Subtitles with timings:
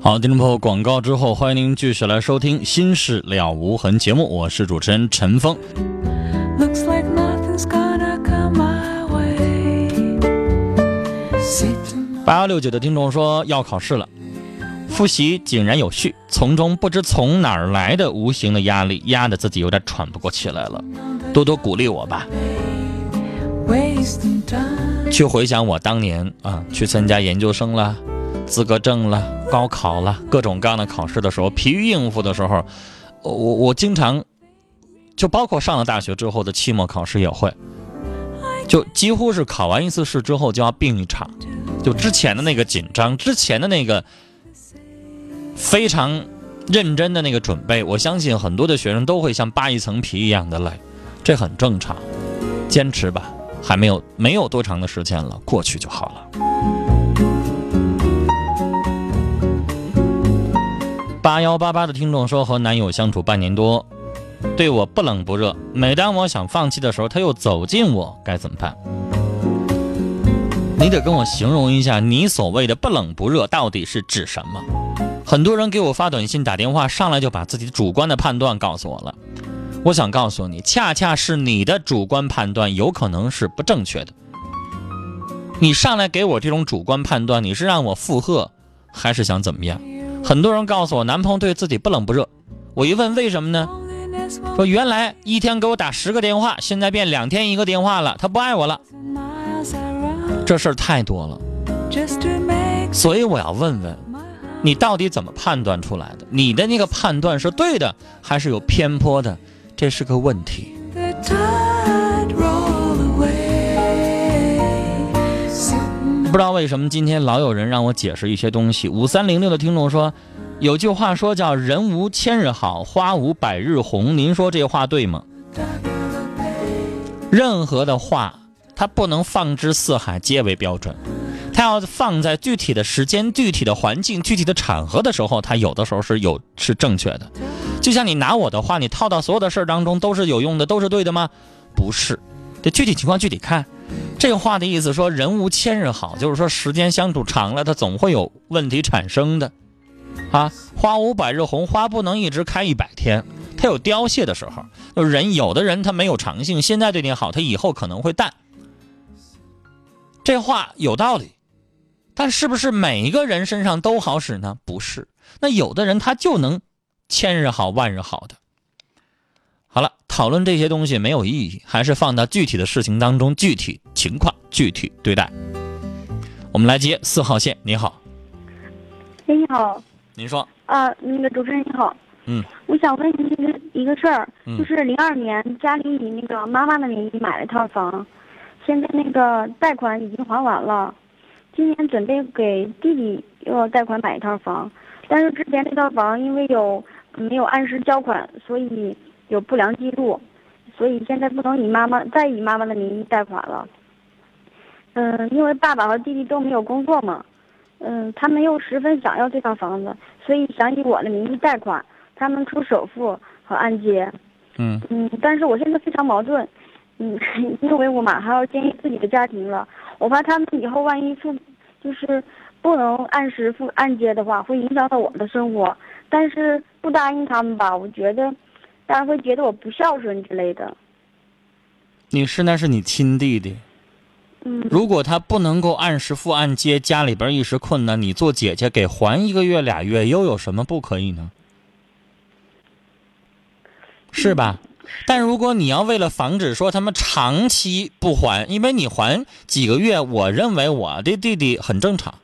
[0.00, 5.56] 好，听众朋友，广告之后，欢迎您继续来收听《心事了无痕》节目，我是主持人陈峰。
[12.24, 14.08] 八幺六九的听众说要考试了，
[14.88, 20.82] 复习井然有序，从中不知从哪儿来的无形的压力，压得自己有点喘不过气来了，
[21.32, 22.26] 多多鼓励我吧。
[25.10, 27.96] 去回想我当年啊，去参加研究生了。
[28.46, 32.64] 资格证了，高考了，各种各样的考试的时候，疲于应付的时候，
[33.22, 34.22] 我我经常，
[35.16, 37.54] 就包括上了大学之后的期末考试也会，
[38.68, 41.30] 就几乎是考完一次试之后就要病一场，
[41.82, 44.04] 就之前的那个紧张，之前的那个
[45.56, 46.24] 非常
[46.68, 50.70] 认真的那个准备，我相信很多的学生都会像扒一层皮一样的累，
[51.24, 51.96] 这很正常，
[52.68, 53.32] 坚持吧，
[53.62, 56.81] 还没有没有多长的时间了，过去就好了。
[61.22, 63.86] 八幺八八的听众说，和男友相处半年多，
[64.56, 65.54] 对我不冷不热。
[65.72, 68.76] 每当我想放弃的时候，他又走近我，该怎么办？
[70.76, 74.60] 你得跟我形容一下，你所谓的不冷不热到底是指什么？
[75.24, 79.14] 很多人给我发短信、打电话，上来就把自己主观的判断告诉我了。
[79.84, 84.12] 我想告诉你，恰恰是你的主观判断有可能是不正确的。
[85.60, 88.50] 你上来给我这种主观判断，你是让我附和，
[88.92, 89.80] 还是想怎么样？
[90.24, 92.28] 很多人告诉我，男朋友对自己不冷不热。
[92.74, 93.68] 我一问为什么呢？
[94.56, 98.80] 说原来一天给我打十个电话，现在变两天一个电话了，他不爱我了。
[100.46, 101.38] 这事儿太多了，
[102.92, 103.96] 所以我要问问，
[104.62, 106.26] 你到底怎么判断出来的？
[106.30, 109.36] 你的那个判断是对的，还是有偏颇的？
[109.76, 110.74] 这是个问题。
[116.32, 118.88] 不知道为什么今天老有人让我解释一些东西。
[118.88, 120.14] 五三零六的听众说，
[120.60, 124.16] 有句话说叫“人无千日好，花无百日红”。
[124.16, 125.24] 您说这话对吗？
[127.30, 128.34] 任何的话，
[128.74, 130.96] 它不能放之四海皆为标准，
[131.52, 137.30] 它要放在具体的时间、具体的环境、具体的场合的时候，它有的时候是有是正确的。
[137.82, 141.28] 就像你拿我的话，你套到所有的事儿当中都是有用的，都是对的吗？
[141.76, 142.18] 不是，
[142.62, 143.66] 这具体情况具体看。
[144.18, 149.50] 这话的意思说，人无千日好，就是说时间相处长了，它总会有问题产生的。
[150.30, 153.24] 啊，花无百日红，花不能一直开一百天，
[153.56, 154.64] 它有凋谢的时候。
[154.94, 158.34] 就人有的人他没有长性，现在对你好，他以后可能会淡。
[160.22, 161.32] 这话有道理，
[162.14, 164.58] 但是不是每一个人身上都好使呢？
[164.64, 165.08] 不是。
[165.40, 166.60] 那有的人他就能
[167.08, 168.36] 千日好，万日好的。
[169.74, 175.26] 好了，讨论这些东西没有意义，还是放到具体的事情当中，具体情况具体对待。
[176.52, 177.98] 我们来接四号线，你好。
[179.28, 179.82] 哎，你好。
[180.14, 180.46] 您说。
[180.66, 181.96] 啊，那个主持人你好。
[182.26, 182.44] 嗯。
[182.66, 184.28] 我想问您一个一个事儿，
[184.58, 188.06] 就是零二年家里以那个妈妈的名义买了一套房，
[188.66, 190.94] 现在那个贷款已经还完了，
[191.56, 194.70] 今年准备给弟弟又要贷款买一套房，
[195.08, 196.84] 但是之前那套房因为有
[197.16, 198.94] 没有按时交款，所以。
[199.32, 200.20] 有不良记录，
[200.76, 203.66] 所以现在不能以妈妈再以妈妈的名义贷款了。
[204.92, 207.24] 嗯，因为爸爸和弟弟都没有工作嘛，
[207.78, 211.82] 嗯，他们又十分想要这套房子，所以想以我的名义贷款，
[212.14, 214.06] 他们出首付和按揭。
[214.58, 216.46] 嗯嗯，但是我现在非常矛盾，
[216.98, 217.18] 嗯，
[217.62, 219.66] 因为我马上要建立自己的家庭了，
[219.98, 221.34] 我怕他们以后万一付
[221.82, 222.22] 就是
[222.60, 225.74] 不能按时付按揭的话，会影响到我的生活。
[226.10, 228.30] 但是不答应他们吧，我觉得。
[228.92, 230.76] 大家会觉得我不孝顺之类的。
[232.10, 233.56] 你是那是你亲弟弟，
[234.44, 241.30] 嗯如果他不能够按时付按揭，家里边一时困难，你做姐姐给还一个月俩月，又有什么不可以呢？
[244.10, 244.58] 是吧？
[245.06, 252.16] 但如果你要为了防止说他们长期不还，因为你还几个月，我认为我的弟弟很正常，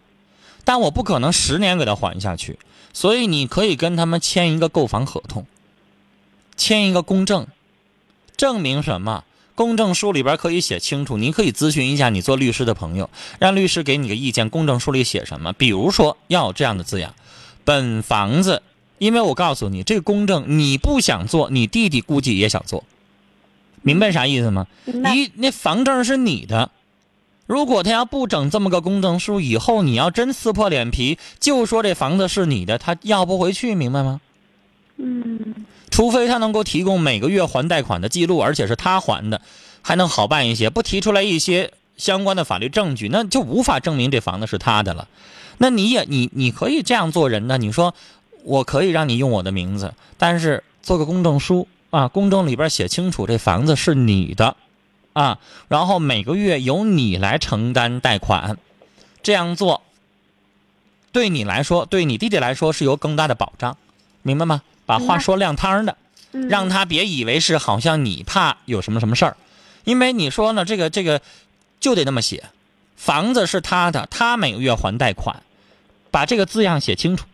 [0.67, 2.59] 但我不可能十年给他还下去，
[2.93, 5.47] 所以你可以跟他们签一个购房合同，
[6.59, 7.47] 签一个公证，
[8.37, 9.25] 证明什么？
[9.55, 13.11] 公证书里边可以写清楚，你可以咨询一下你做律师的朋友，
[13.41, 14.49] 让律师给你个意见。
[14.51, 15.53] 公证书里写什么？
[15.53, 17.13] 比如说要有这样的字样：
[17.65, 18.63] 本房子，
[18.99, 22.85] 因为我告诉你，这个公证你不想做，你弟弟估计也想做，
[23.83, 24.69] 明白啥意思吗？
[24.87, 26.71] 一那房证是你的，
[27.47, 34.21] 如果他要不整这么个公证书，以后你要真撕破脸皮就说这房子是你的，他要不回去，明白吗？
[34.99, 35.67] 嗯
[35.99, 39.43] 除非他能够提供每个月还贷款的记录，而且是他还的，
[39.83, 40.71] 还能好办一些。
[40.71, 45.09] 不提出来一些相关的法律证据，那就无法证明这房子是他的了。
[45.57, 47.59] 那你也你你可以这样做人呢？
[47.59, 47.97] 你说
[48.45, 54.55] 我可以让你用我的名字，但是做个公证书啊，公证里边写清楚这房子是你的
[55.15, 58.57] 啊，然后每个月由你来承担贷款，
[59.21, 59.83] 这样做
[61.11, 63.77] 对你来说，对你弟弟来说是有更大的保障，
[64.23, 64.63] 明白吗？
[64.89, 65.97] 把话说亮堂的。
[66.33, 69.37] 嗯，让他别以为是好像你怕有什么什么事儿，
[69.85, 71.23] 因为你说呢，这个这个
[71.81, 72.45] 就得那么写，
[72.97, 75.43] 房子是他的，他每个月还贷款，
[76.11, 77.25] 把这个字样写清楚，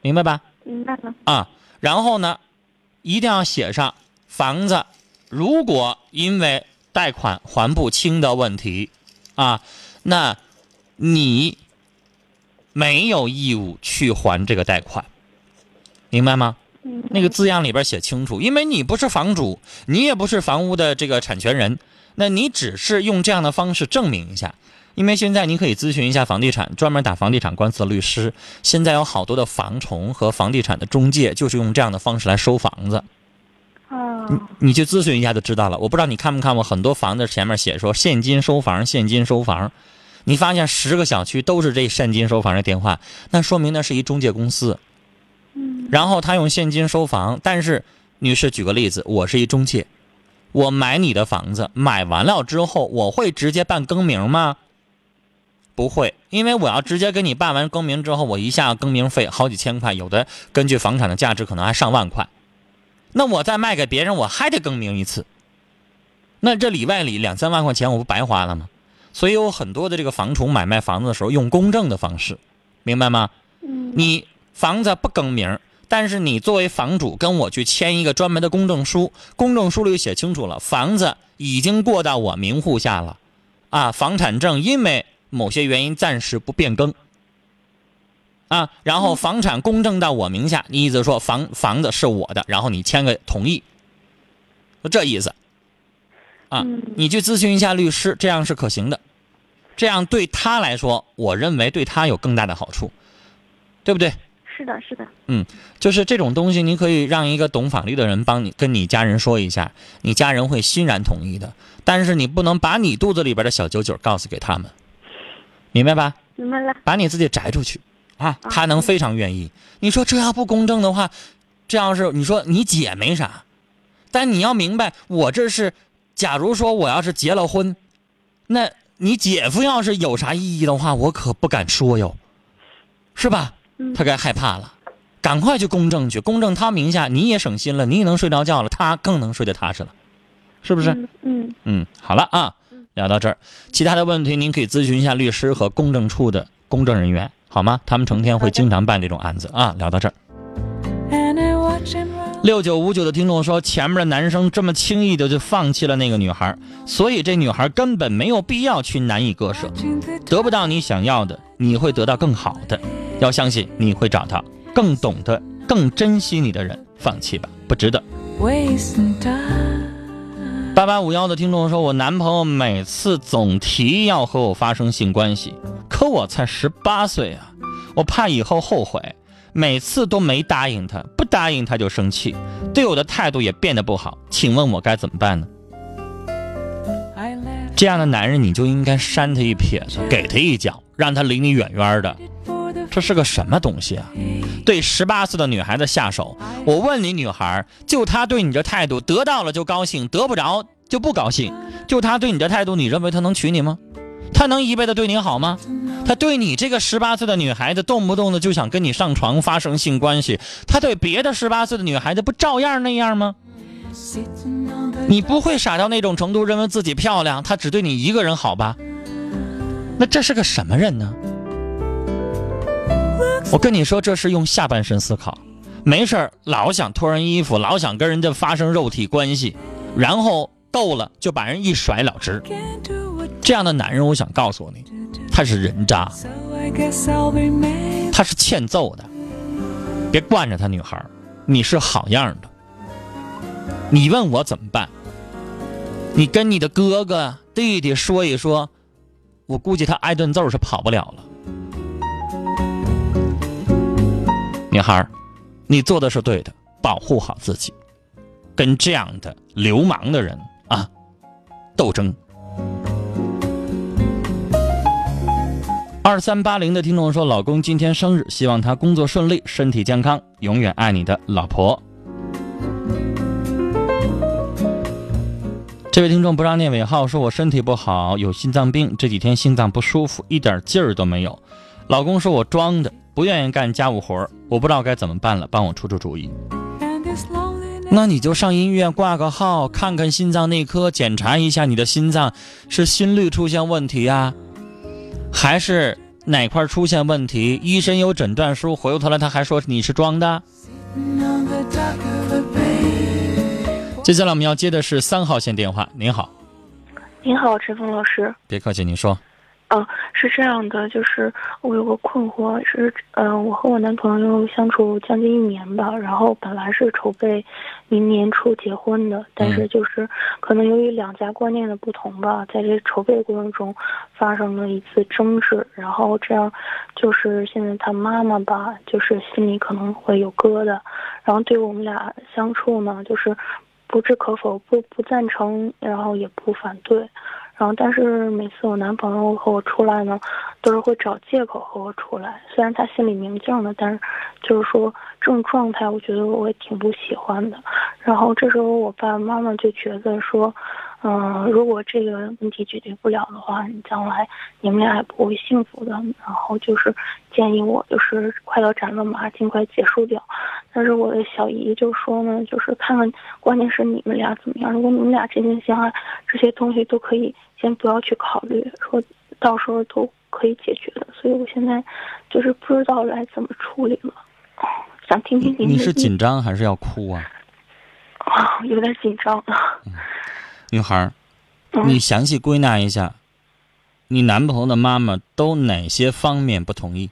[0.00, 0.42] 明白吧？
[0.62, 1.12] 明白了。
[1.24, 1.48] 啊，
[1.80, 2.38] 然后呢，
[3.02, 3.94] 一定要写上
[4.28, 4.86] 房子，
[5.28, 8.90] 如果因为贷款还不清的问题，
[9.34, 9.60] 啊，
[10.04, 10.36] 那
[10.94, 11.58] 你
[12.72, 15.04] 没有义务去还这个贷款，
[16.10, 16.56] 明白吗？
[16.82, 21.78] 嗯，那个字样里边写清楚，因为你不是房主，你也不是房屋的这个产权人，
[22.14, 24.54] 那你只是用这样的方式证明一下。
[24.96, 33.02] 因为现在你可以咨询一下房地产专门打房地产官司的律师，现在有好多的房虫和房地产的中介就是用这样的方式来收房子，
[33.88, 35.78] 哦，你去咨询一下就知道了。
[35.78, 39.70] 我不知道你看没看过很多房子前面写说现金收房，现金收房，
[40.24, 43.00] 你发现十个小区都是这现金收房的电话，
[43.30, 44.78] 那说明那是一中介公司。
[45.54, 47.84] 嗯然后他用现金收房，但是
[48.20, 49.86] 女士举个例子，我是一中介，
[50.52, 54.56] 我买你的房子，买完了之后，我会直接办更名吗？
[55.74, 62.28] 不会，因为我要直接给你办完更名之后，我一下更名费好几千块，有的根据房产的价值可能还上万块，
[63.12, 65.24] 那我再卖给别人，我还得更名一次，
[66.40, 68.68] 那这里外里两三万块钱，我不白花了吗？
[69.12, 72.38] 所以有很多的这个房虫买卖房子的时候用公证的方式，
[72.82, 73.30] 明白吗？
[73.62, 74.26] 嗯，你
[74.60, 75.58] 房子不更名，
[75.88, 83.16] 但是你作为房主跟我去签一个专门的公证书，公证书里写清楚了，房子已经过到我名户下了，
[83.70, 86.92] 啊，房产证因为某些原因暂时不变更，
[88.48, 93.62] 啊，然后房产公证到我名下，你意思说房房子是我的，然后你签个同意，
[94.84, 95.34] 就这意思，
[96.50, 99.00] 啊嗯，你去咨询一下律师，这样是可行的，
[99.74, 102.90] 这样对他来说，我认为对他有更大的好处，
[103.84, 104.12] 对不对？
[104.60, 105.06] 是的，是的。
[105.26, 105.46] 嗯
[105.78, 109.72] 就是这种东西，你可以让一个懂法律的人帮你跟你家人说一下，
[110.02, 111.54] 你家人会欣然同意的。
[111.82, 114.70] 但是你不能把你肚子里边的小九九告诉给他们，
[115.72, 116.14] 明白吧？
[116.36, 116.74] 明白了。
[116.84, 117.80] 把你自己摘出去
[118.18, 119.50] 啊，他能非常愿意。
[119.78, 121.10] 你说这要不公正的话，
[121.66, 123.44] 这要是你说你姐没啥，
[124.10, 125.72] 但你要明白，我这是，
[126.14, 127.74] 假如说我要是结了婚，
[128.48, 132.14] 那你姐夫要是有啥异议的话，我可不敢说哟，
[133.14, 133.54] 是吧？
[133.80, 134.74] 嗯他该害怕了，
[135.20, 139.88] 赶快去公证去，公证他名下，你也省心了，你也能睡着觉了，他更能睡得踏实了，
[140.62, 140.90] 是不是？
[140.90, 142.54] 嗯嗯，嗯，好了啊，
[142.94, 143.38] 聊到这儿，
[143.72, 147.80] 其他的问题您可以咨询一下律师和公证处的公证人员，好吗？
[147.86, 149.74] 他们成天会经常办这种案子啊。
[149.78, 150.14] 聊到这儿.
[152.42, 156.56] 六九五九的听众说，前面的男生这么轻易的就放弃了那个女孩，
[156.86, 159.70] 所以这女孩根本没有必要去难以割舍，
[160.24, 162.80] 得不到你想要的，你会得到更好的，
[163.20, 166.86] 要相信你会找到更懂得、更珍惜你的人。
[166.98, 168.02] 放弃吧，不值得。
[170.74, 175.54] 八八五幺的听众说，我男朋友每次总提要和我发生性关系，
[175.88, 177.52] 可我才十八岁啊，
[177.94, 179.16] 我怕以后后悔，
[179.52, 182.34] 每次都没答应他，不答应他就生气，
[182.74, 185.46] 对我的态度也变得不好，请问我该怎么办呢？
[187.74, 192.14] 这样的男人你就应该扇他一撇子，给他一脚，让他离你远远的。
[192.90, 194.06] 这是个什么东西啊？
[194.64, 201.54] 对十八岁的女孩子下手，我问你，女孩，就她对你这态度，得到了就高兴，得不着就不高兴。
[201.86, 203.78] 就她对你这态度，你认为她能娶你吗？
[204.32, 205.58] 他能一辈子对你好吗？
[206.06, 213.34] 他对你这个十八岁的女孩子，动不动的就想跟你上床发生性关系，他对别的十八岁的女孩子不照样那样吗？
[215.08, 218.76] 你不会傻到那种程度，认为自己漂亮，他只对你一个人好吧？
[219.98, 221.12] 那这是个什么人呢？
[223.52, 225.36] 我跟你说，这是用下半身思考，
[225.84, 229.56] 没事儿老想脱人衣服，老想跟人家发生肉体关系，
[229.96, 232.42] 然后够了就把人一甩了之。
[233.40, 234.84] 这样的男人，我想告诉你，
[235.32, 236.10] 他是人渣，
[238.12, 239.04] 他是欠揍的。
[240.12, 241.04] 别惯着他，女孩，
[241.46, 242.48] 你是好样的。
[243.90, 244.88] 你问我怎么办？
[246.14, 248.70] 你跟你的哥哥、弟弟说一说，
[249.46, 251.24] 我估计他挨顿揍是跑不了了。
[254.72, 255.04] 女孩，
[255.66, 257.74] 你做的是对的，保护好自己，
[258.54, 260.88] 跟这样的流氓的人啊
[261.76, 262.14] 斗争。
[266.04, 271.82] 二三八零的听众说，老公今天生日，希望他工作顺利，身体健康，永远爱你的老婆。
[275.90, 281.36] 这位听众不让念尾号，说我身体不好，有心脏病，这几天心脏不舒服，一点劲儿都没有。
[281.88, 286.30] 老公说我装的，不愿意干家务活儿我不知道该怎么办了，帮我出出主意。
[287.90, 292.32] 那你就上医院挂个号，看看心脏内科，检查一下你的心脏
[292.68, 294.32] 是心率出现问题啊、
[295.32, 297.58] 还是哪块出现问题？
[297.62, 300.42] 医生有诊断书，回过头来他还说你是装的。
[304.04, 305.88] 接下来我们要接的是三号线电话。
[305.94, 306.30] 您好，
[307.22, 308.32] 您好，陈峰老师。
[308.46, 309.18] 别客气，您说。
[309.72, 317.44] 嗯、是这样的，就是我有个困惑，是嗯、我和我男朋友相处将近一年吧，然后本来是筹备
[317.88, 320.08] 明年初结婚的，但是就是
[320.40, 323.72] 可能由于两家观念的不同吧，在这筹备过程中
[324.12, 326.52] 发生了一次争执，然后这样
[326.96, 330.80] 就是现在他妈妈吧，就是心里可能会有疙瘩，
[331.22, 333.36] 然后对我们俩相处呢，就是
[333.86, 337.08] 不置可否，不不赞成，然后也不反对。
[337.60, 340.18] 然后，但是每次我男朋友和我出来呢，
[340.62, 342.40] 都是会找借口和我出来。
[342.48, 344.00] 虽然他心里明镜的，但是
[344.40, 344.90] 就是说
[345.20, 347.58] 这种状态，我觉得我也挺不喜欢的。
[348.00, 350.54] 然后这时候我爸爸妈妈就觉得说，
[351.02, 354.28] 嗯、如果这个问题解决不了的话，你将来
[354.60, 355.92] 你们俩也不会幸福的。
[355.92, 356.94] 然后就是
[357.34, 360.22] 建议我就是快刀斩乱麻，尽快结束掉。
[360.72, 364.70] 但是我的小姨就说呢，就是看看，关键是你们俩怎么样。
[364.70, 365.92] 如果你们俩真心相爱，
[366.28, 369.02] 这些东西都可以先不要去考虑，说
[369.38, 371.06] 到时候都可以解决的。
[371.14, 371.82] 所以我现在
[372.28, 374.12] 就是不知道该怎么处理了，
[374.56, 374.68] 哦
[375.08, 377.24] 想听听您的你是紧张还是要哭啊？
[378.18, 379.80] 啊，有点紧张啊。
[380.70, 381.12] 女孩
[381.84, 383.14] 你详细归纳一下，
[384.08, 387.10] 你男朋友的妈妈都哪些方面不同意？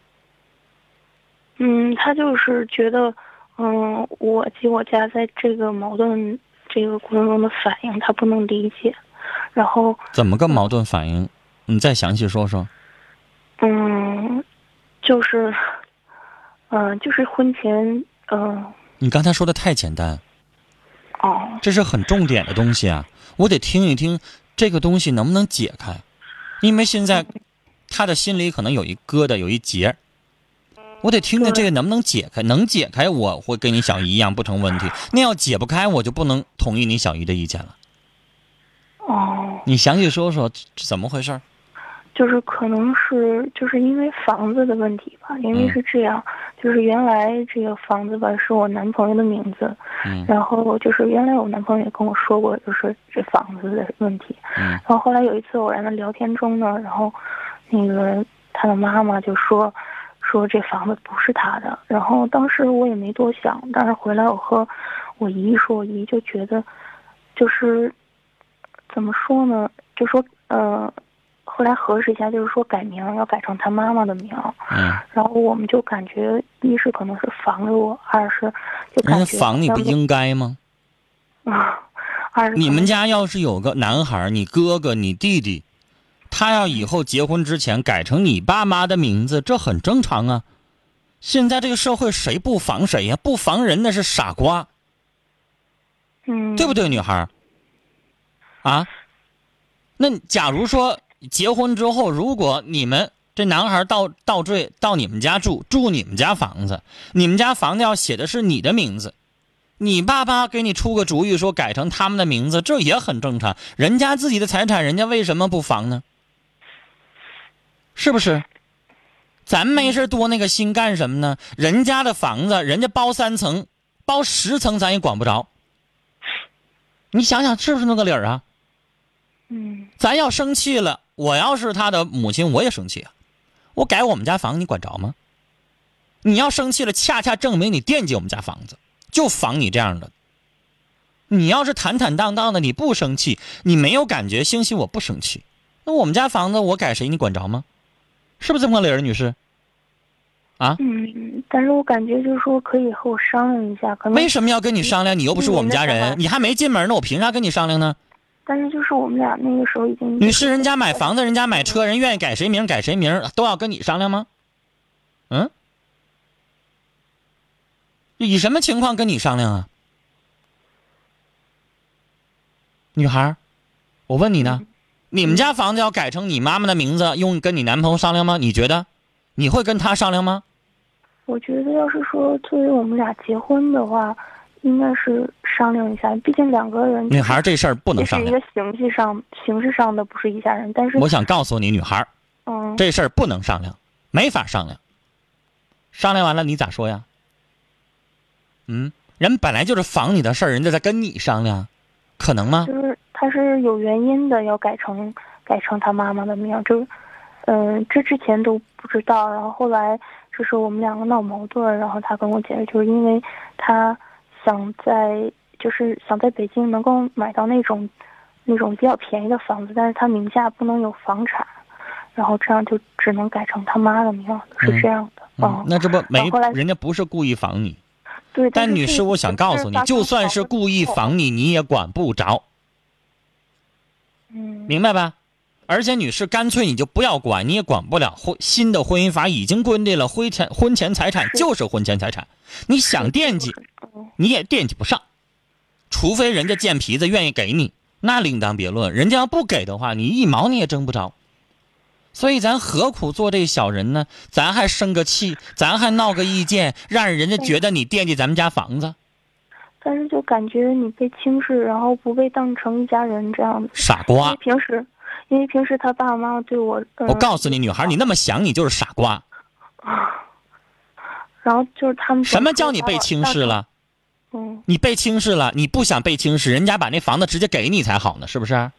[1.59, 3.13] 嗯，他就是觉得，
[3.57, 6.39] 嗯，我及我家在这个矛盾
[6.69, 8.95] 这个过程中的反应，他不能理解。
[9.53, 11.29] 然后，怎么个矛盾反应？
[11.67, 12.69] 你再详细说说。
[13.61, 14.45] 嗯，
[15.03, 15.53] 就是，
[16.69, 20.17] 嗯、就是婚前，嗯、你刚才说的太简单，
[21.21, 23.05] 哦，这是很重点的东西啊，
[23.39, 24.21] 我得听一听
[24.55, 26.03] 这个东西能不能解开，
[26.61, 27.25] 因为现在
[27.89, 29.97] 他的心里可能有一疙瘩，有一结，
[31.01, 37.77] 我得听听这个能不能解开，能解开我会跟你小姨一样不成问题，那要解不开我就不能同意你小姨的意见了。
[38.99, 41.41] 哦，你详细说说怎么回事儿？
[42.19, 46.21] 就是可能是就是因为房子的问题吧，因为嗯是这样，
[46.61, 49.73] 就是原来这个房子吧是我男朋友的名字，
[50.05, 54.35] 嗯然后就是原来我男朋友也跟我说过，就是这房子的问题。
[54.57, 57.15] 嗯然后后来有一次偶然的聊天中呢，然后
[57.71, 59.73] 那个他的妈妈就说
[60.21, 61.79] 说这房子不是他的。
[61.87, 64.67] 然后当时我也没多想，但是回来我和
[65.19, 66.65] 我姨说，我姨就觉得
[67.37, 67.95] 就是
[68.93, 70.93] 怎么说呢，就说呃。
[71.59, 74.31] 后来核实一下，就是说改名要改成他妈妈的名，
[74.71, 78.43] 嗯，然后我们就感觉一是可能是防着我，二是
[78.95, 80.57] 就感人觉家防你不应该吗？
[81.43, 81.81] 啊，
[82.31, 85.65] 二是你们家要是有个男孩，你哥哥、你弟弟，
[86.31, 90.45] 他要以后结婚之前改成你爸妈的名字，这很正常啊。
[91.21, 94.69] 现在这个社会谁不防谁呀、不防人那是傻瓜，
[96.27, 97.27] 嗯，对不对，女孩？
[98.63, 98.87] 啊？
[99.97, 101.01] 那假如说
[101.31, 106.83] 结婚之后，如果你们这男孩倒倒坠到你们家住，住你们家房子，
[107.13, 109.15] 你们家房子要写的是你的名字，
[109.79, 113.57] 你爸爸给你出个主意说改成他们的名字，这也很正常。
[113.77, 116.03] 人家自己的财产，人家为什么不防呢？
[117.95, 118.45] 是不是？
[119.45, 121.37] 咱没事多那个心干什么呢？
[121.57, 123.67] 人家的房子，人家包三层，
[124.05, 125.49] 包十层，咱也管不着。
[127.11, 128.43] 你想想是不是那个理儿啊？
[129.49, 133.11] 嗯咱要生气了，我要是他的母亲，我也生气啊。
[133.75, 135.17] 我改我们家房，你管着吗？
[136.23, 138.79] 你要生气了，恰恰证明你惦记我们家房子，
[139.11, 140.13] 就防你这样的。
[141.27, 145.43] 你要是坦坦荡荡的，你不生气，你没有感觉，兴许我不生气。
[145.85, 147.65] 那我们家房子我改谁，你管着吗？
[148.39, 149.35] 是不是这么个理儿，女士？
[150.59, 150.77] 啊？
[150.79, 155.19] 嗯，但是我感觉就是说可以和我商量一下，可能为什么要跟你商量？
[155.19, 157.97] 你又不是我们家人，你还没进门呢，我凭啥跟你商量呢？
[158.49, 164.27] 但是就是我们俩那个时候已经女士，人家买房子，人家买车，人愿意改谁名改谁名，都要跟你商量吗？
[165.29, 165.51] 嗯？
[168.17, 169.69] 以什么情况跟你商量啊？
[172.95, 173.37] 女孩儿，
[174.07, 174.63] 我问你呢，
[175.11, 178.39] 你们家房子要改成你妈妈的名字，用跟你男朋友商量吗？
[178.39, 178.87] 你觉得？
[179.35, 180.43] 你会跟他商量吗？
[181.27, 184.17] 我觉得要是说作为我们俩结婚的话，
[184.63, 188.73] 应该是商量一下，毕竟两个人女孩这事儿不能商量这是一个。
[188.73, 192.07] 形式上形式上的不是一家人，但是我想告诉你，女孩，
[192.47, 193.75] 嗯这事儿不能商量，
[194.11, 194.79] 没法商量。
[195.93, 197.03] 商量完了你咋说呀？
[198.67, 201.67] 嗯，人本来就是防你的事儿，人家在跟你商量，
[202.19, 202.67] 可能吗？
[202.69, 205.13] 就是他是有原因的，要改成
[205.45, 206.87] 改成他妈妈的名，就
[207.47, 209.99] 嗯、这之前都不知道，然后后来
[210.37, 213.23] 就是我们两个闹矛盾，然后他跟我解释，就是因为
[213.57, 213.97] 他
[214.49, 217.87] 想在就是想在北京能够买到那种
[218.45, 221.47] 那种比较便宜的房子，但是他名下不能有房产，
[222.15, 224.27] 然后这样就只能改成他妈的名，
[224.59, 225.23] 是这样的。
[225.37, 227.77] 嗯，那这不没人家不是故意防你，
[228.33, 232.45] 对，但女士，我想告诉你，就算是故意，防你，你也管不着，
[234.33, 235.13] 嗯，明白吧？
[235.71, 238.15] 而且女士，干脆你就不要管，你也管不了。
[238.17, 242.27] 婚新的婚姻法已经规定了，婚前婚前财产就是婚前财产，
[242.69, 243.53] 你想惦记，
[243.95, 245.03] 嗯你也惦记不上，
[245.91, 248.95] 除非人家贱皮子愿意给你，那另当别论。
[248.95, 251.13] 人家要不给的话，你一毛你也挣不着。
[252.15, 254.07] 所以咱何苦做这小人呢？
[254.31, 258.95] 咱还生个气，咱还闹个意见，让人家觉得你惦记咱们家房子，
[259.83, 263.69] 但是就感觉你被轻视，然后不被当成一家人这样子。
[263.75, 264.35] 傻瓜！
[264.37, 264.85] 平时，
[265.29, 269.23] 因为平时他爸爸妈妈对我，嗯、我告诉你，女孩，你那么想，你就是傻瓜。
[271.43, 273.41] 然后就是他们什么叫你被轻视？
[273.41, 273.69] 了？
[274.33, 278.71] 嗯，你被轻视了，你不想被轻视，人家把那房子直接给你才好呢，是不是？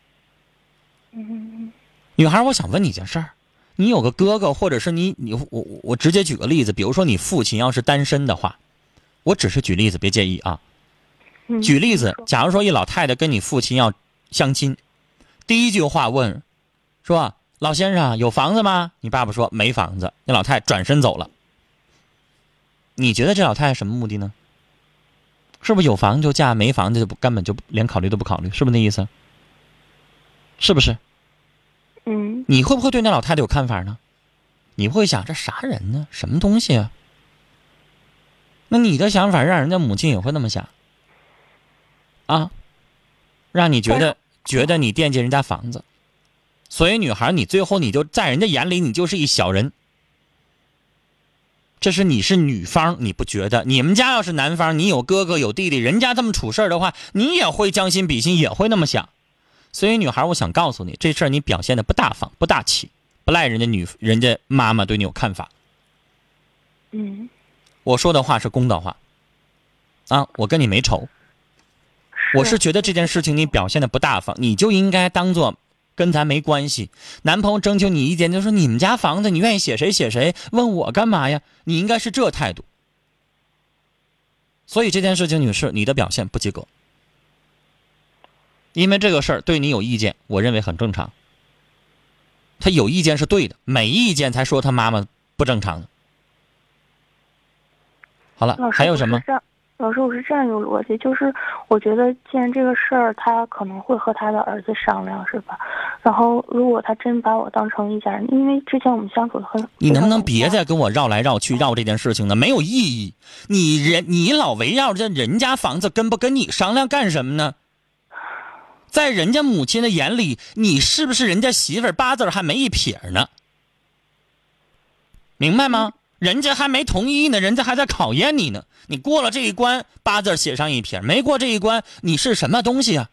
[1.11, 1.71] 嗯
[2.15, 3.31] 女孩，我想问你一件事儿，
[3.75, 8.59] 你有个哥哥，或者是你你我我我直接举个例子，比如说你父亲要是单身的话，
[9.23, 10.59] 我只是举例子，别介意啊。
[11.47, 13.91] 嗯，举例子假如说一老太太跟你父亲要
[14.29, 14.77] 相亲，
[15.49, 16.43] 第一句话问，
[17.01, 18.91] 说老先生有房子吗？
[18.99, 21.31] 你爸爸说没房子，那老太太转身走了。
[22.93, 24.31] 你觉得这老太太什么目的呢？
[25.63, 29.07] 是不是有房就嫁，没房子就不根本就不连考虑都不考虑，是不是那意思？
[30.59, 30.99] 是不是？
[32.05, 33.97] 嗯你会不会对那老太太有看法呢？
[34.75, 36.07] 你会想这啥人呢？
[36.11, 36.91] 什么东西啊？
[38.67, 40.69] 那你的想法让人家母亲也会那么想
[42.27, 42.51] 啊，
[43.51, 44.15] 让你觉得
[44.49, 45.83] 觉得你惦记人家房子，
[46.69, 49.71] 所以女孩你最后你就在人家眼里你就是一小人。
[51.79, 53.63] 这是你是女方，你不觉得？
[53.63, 59.07] 你们家要是男方，你有哥哥有弟弟，人家这么处事儿的话，你也会将心比心，也会那么想。
[59.71, 62.89] 所以，女孩，我想告诉你，这事儿你表现的不大方、不大气，
[63.23, 65.49] 不赖人家女人家妈妈对你有看法。
[66.91, 67.29] 嗯，
[67.83, 68.97] 我说的话是公道话，
[70.07, 71.07] 啊，我跟你没仇，
[72.35, 75.57] 我是觉得这件事情你表现的不大方，你就应该当做
[75.95, 76.91] 跟咱没关系。
[77.23, 81.41] 男朋友征求你意见，就说你们家房子你愿意写谁写谁，问我干嘛呀？
[81.63, 82.63] 你应该是这态度。
[84.65, 86.67] 所以这件事情，女士，你的表现不及格。
[88.73, 91.11] 因为这个事儿对你有意见，我认为很正常。
[92.59, 95.87] 他有意见是对的，没意见才说他妈妈不正常呢。
[98.35, 99.19] 好了还有什么
[99.79, 101.33] 老师，我是这样一个逻辑，就是
[101.69, 105.57] 我觉得既然这个事儿他可能会和他的儿子商量，是吧？
[106.01, 112.35] 然后如果他真把我当成一家人，因为之前我们相处的很，你能不能别再跟我绕来绕去绕这件事情呢？
[112.35, 113.13] 没有意义。
[113.47, 117.55] 你人你老围绕着人家房子跟不跟你商量干什么呢？
[118.87, 123.29] 在人家母亲的眼里，你是不是人家媳妇儿八字儿还没一撇呢？
[125.37, 125.93] 明白吗？
[126.19, 128.65] 人家还没同意呢，人家还在考验你呢。
[128.87, 133.09] 你过了这一关，八字写上一撇；没过这一关，你是什么东西啊？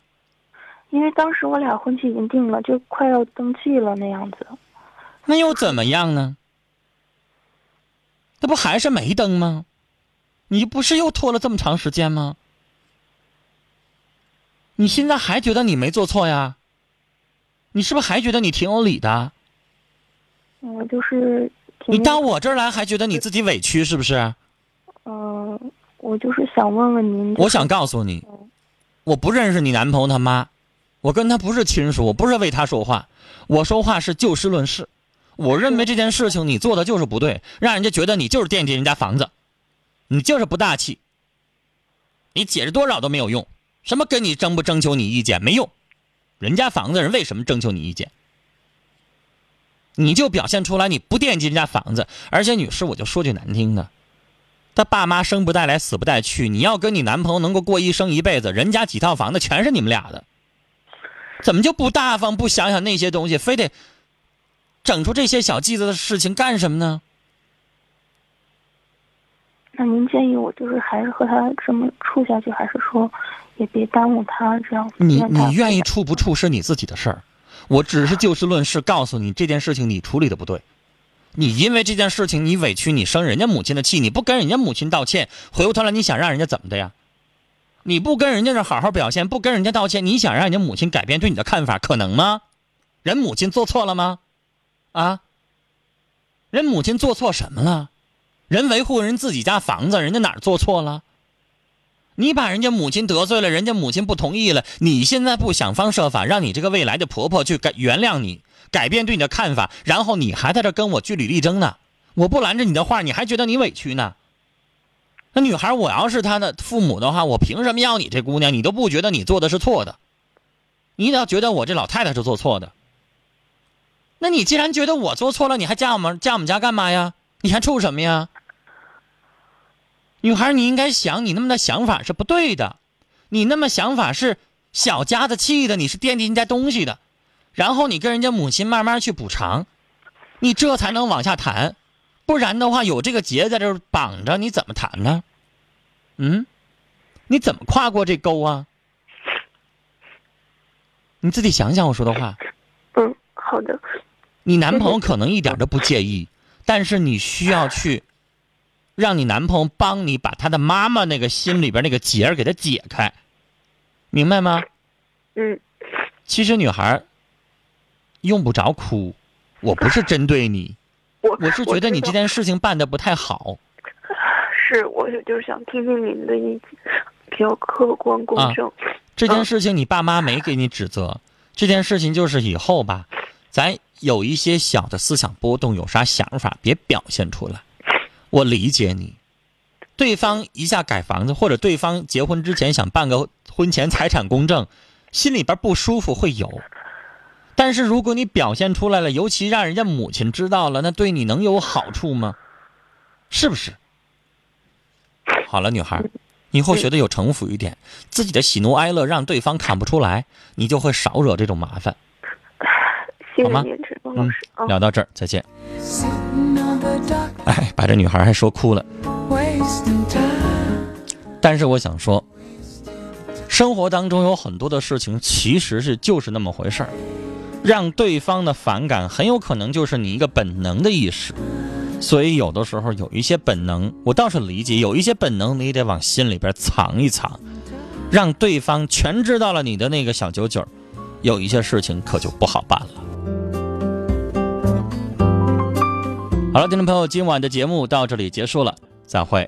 [0.90, 4.47] 因为当时我俩婚期已经定了，就快要登记了那样子，
[5.25, 6.37] 那又怎么样呢？
[8.40, 9.64] 那不还是没登吗？
[10.49, 12.37] 你不是又拖了这么长时间吗？
[14.77, 16.57] 你现在还觉得你没做错呀？
[17.73, 19.33] 你是不是还觉得你挺有理的？
[20.61, 24.35] 我就是挺你到我这儿来还觉得你自己委屈是不是？
[25.05, 25.59] 嗯、
[25.99, 28.25] 我就是想问问您，我想告诉你，
[29.05, 30.49] 我不认识你男朋友他妈，
[31.01, 33.09] 我跟他不是亲属，我不是为他说话，
[33.46, 34.88] 我说话是就事论事。
[35.37, 39.31] 我认为这件事情你做的就是不对，让人家觉得你就是惦记人家房子，
[40.09, 40.99] 你就是不大气。
[42.33, 43.46] 你解释多少都没有用，
[43.83, 45.70] 什么跟你征不征求你意见没用，
[46.38, 48.11] 人家房子人为什么征求你意见？
[49.97, 53.91] 你就表现出来你不惦记人家房子，而且女士，我就说句难听的，
[54.75, 56.49] 他爸妈生不带来，死不带去。
[56.49, 60.25] 你要跟你男朋友能够过一生一辈子，人家几套房子全是你们俩的，
[61.43, 63.71] 怎么就不大方，不想想那些东西，非得
[64.85, 67.03] 整出这些小计子的事情干什么呢？
[69.79, 73.11] 那您建议我就是还是和他这么处下去，还是说
[73.57, 74.91] 也别耽误他这样？
[74.97, 77.23] 你你愿意处不处是你自己的事儿，
[77.68, 80.62] 我只是就事论事告诉你这件事情你处理的不对。
[81.38, 86.92] 你因为这件事情你委屈，你生人家母亲的气，你不跟人家母亲道歉，回过头来你想让人家怎么的呀？
[87.83, 92.40] 你不跟人家这好好表现，不跟人家道歉，你想让人家母亲改变对你的看法，可能吗？
[93.02, 94.18] 人母亲做错了吗？
[94.92, 95.20] 啊？
[96.50, 97.90] 人母亲做错什么了？
[98.48, 101.02] 人维护人自己家房子，人家哪儿做错了？
[102.16, 111.76] 你把人家母亲得罪了，人家母亲不同意了，你现在不想方设法让你这个未来的婆婆去改原谅你，改变对你的看法，然后你还在这跟我据理力争呢？
[112.14, 114.14] 我不拦着你的话，你还觉得你委屈呢？
[115.35, 118.55] 那女孩，我要是她的父母的话，我凭什么要你这姑娘？
[118.55, 119.96] 你都不觉得你做的是错的，
[120.96, 122.72] 你倒觉得我这老太太是做错的。
[124.18, 127.12] 那你既然觉得我做错了，你还嫁我们嫁我们家干嘛呀？
[127.42, 128.31] 你还处什么呀？
[130.20, 132.76] 女孩，你应该想，你那么的想法是不对的，
[133.29, 134.38] 你那么想法是
[134.72, 136.98] 小家子气的，你是惦记人家东西的，
[137.52, 139.66] 然后你跟人家母亲慢慢去补偿，
[140.40, 141.76] 你这才能往下谈，
[142.24, 145.22] 不然的话有这个结在这绑着，你怎么谈呢？
[146.16, 146.46] 嗯，
[147.29, 148.66] 你怎么跨过这沟啊？
[151.20, 152.37] 你自己想想我说的话。
[152.94, 153.79] 嗯，好的，
[154.42, 156.29] 你男朋友可能一点都不介意，
[156.64, 158.02] 但是你需要去
[158.97, 163.13] 让你男朋友帮你把他的妈妈那个心里边那个结儿给他解开，
[164.11, 164.61] 明白吗？
[165.35, 165.61] 嗯
[166.25, 167.05] 其实女孩儿
[168.23, 169.15] 用不着哭，
[169.61, 170.75] 我不是针对你，
[171.21, 173.59] 我我是觉得你这件事情办的不太好。
[174.69, 176.61] 是我就是想听听您的意见，
[177.31, 178.73] 比较客观公啊正。
[179.15, 181.21] 这件事情你爸妈没给你指责，
[181.55, 183.07] 这件事情就是以后吧，
[183.51, 187.61] 咱有一些小的思想波动，有啥想法别表现出来。
[188.37, 189.14] 我理解你，
[189.96, 194.66] 对方一下改房子，或者对方结婚之前想办个婚前财产公证，
[195.11, 196.61] 心里边不舒服会有。
[197.55, 202.35] 但是如果你表现出来了，尤其让人家母亲知道了，那对你能有好处吗？
[203.31, 203.72] 是不是？
[205.46, 206.05] 好了，女孩，
[206.51, 207.79] 以后学的有城府一点，
[208.11, 211.96] 自己的喜怒哀乐让对方看不出来，你就会少惹这种麻烦。
[213.42, 213.64] 好吗
[214.05, 214.31] 嗯
[214.68, 215.42] 聊到这儿，再见。
[217.44, 218.85] 哎，把这女孩还说哭了。
[221.40, 222.25] 但是我想说，
[223.49, 226.90] 生活当中有很多的事情其实是就是那么回事儿，
[227.62, 231.33] 让对方的反感很有可能就是你一个本能的意识。
[232.01, 237.40] 所以有的时候有一些本能，我倒是理解，有一些本能你得往心里边藏一藏，
[238.11, 240.66] 让对方全知道了你的那个小九九，
[241.22, 242.88] 有一些事情可就不好办了。
[246.57, 248.75] 好了，听众朋友，今晚的节目到这里结束了，
[249.07, 249.47] 散会。